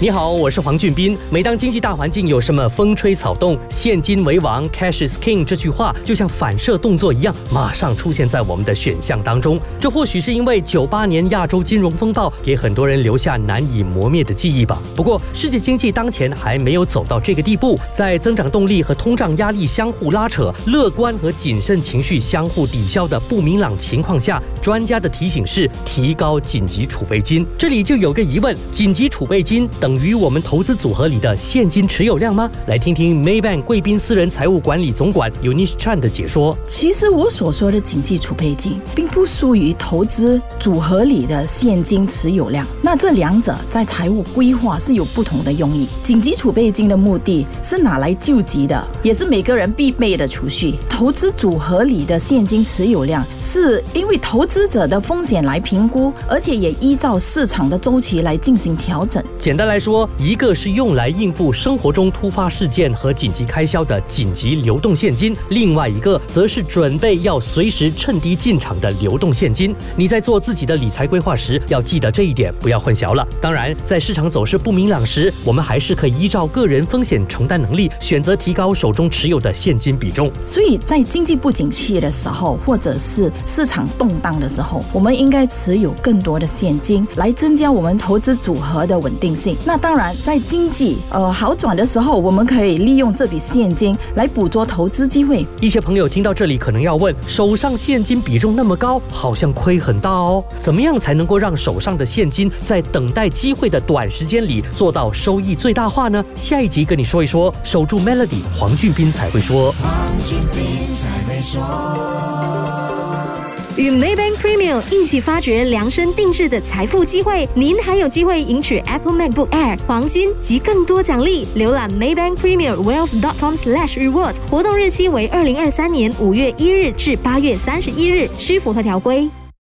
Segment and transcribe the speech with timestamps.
[0.00, 1.18] 你好，我是黄俊斌。
[1.28, 9.58] 每当经济大环境有什么风吹草动，“现金为王 ”（Cash is King） 这句话就像反射动作一样，马上出现在我们的选项当中。
[9.80, 14.80] 这或许是因为九八年亚洲金融风暴给很多人留下难以磨灭的记忆吧。
[14.94, 27.44] 不过，世界经济当前还没有走到这个地步，在增长动力和通胀压力相互拉扯、乐观和谨慎情绪相互抵消的不明朗情况下，专家的提醒是提高紧急储备金。
[27.58, 29.87] 这里就有个疑问：紧急储备金等。
[29.88, 32.50] 等于我们投资组合里的现金持有量吗？
[32.66, 36.54] 来听听 Maybank 贵宾私人财务管理总管 Unish Chan 的解说。
[36.68, 42.66] 其实我所说的紧急储备金，并不属于投资组合里的现金持有量。
[42.82, 45.88] 那这两者在财务规划是有不同的用意。
[46.04, 50.74] 紧急储备金的目的是拿来救急的，也是每个人必备的储蓄。
[50.86, 59.24] 投资组合里的现金持有量，是因为投资者的风险来评估，而且也依照市场的周期来进行调整。
[59.40, 59.77] 简单来。
[59.78, 69.74] 说一个是用来应付生活中突发事件和紧急开销的紧急流动现金，另外一个则是准备要随时趁低进场的流动现金。
[69.96, 73.26] 你在做自己的理财规划时，要记得这一点，不要混淆了。
[73.40, 80.30] 当然，在市场走势不明朗时，我们还是可以依照个人风险承担能力，选择提高手中持有的现金比重。
[80.46, 89.56] 所以在经济不景气的时候，或者是市场动荡的时候，我们应该持有更多的现金，来增加我们投资组合的稳定性。
[89.68, 95.46] 那当然，在经济呃好转的时候，我们可以利用这笔现金来捕捉投资机会。
[95.60, 100.42] 一些朋友听到这里可能要问：手上现金比重那么高，好像亏很大哦。
[100.58, 106.24] 怎么样才能够让手上的现金在等待机会的短时间里做到收益最大化呢？
[106.34, 107.54] 下一集跟你说一说。
[107.62, 109.70] 守住 Melody，黄俊斌才会说。
[109.72, 109.92] 黄
[110.26, 112.77] 俊斌才会说。
[113.78, 121.46] 与 Maybank Premium 一起发掘量身定制的财富机会，您还有机会赢取 Apple MacBook Air、黄金及更多奖励。
[121.56, 129.30] 浏览 Maybank Premium Wealth.com/rewards，活动日期为二零二三年五月一日至八月三十一日，需符合条规。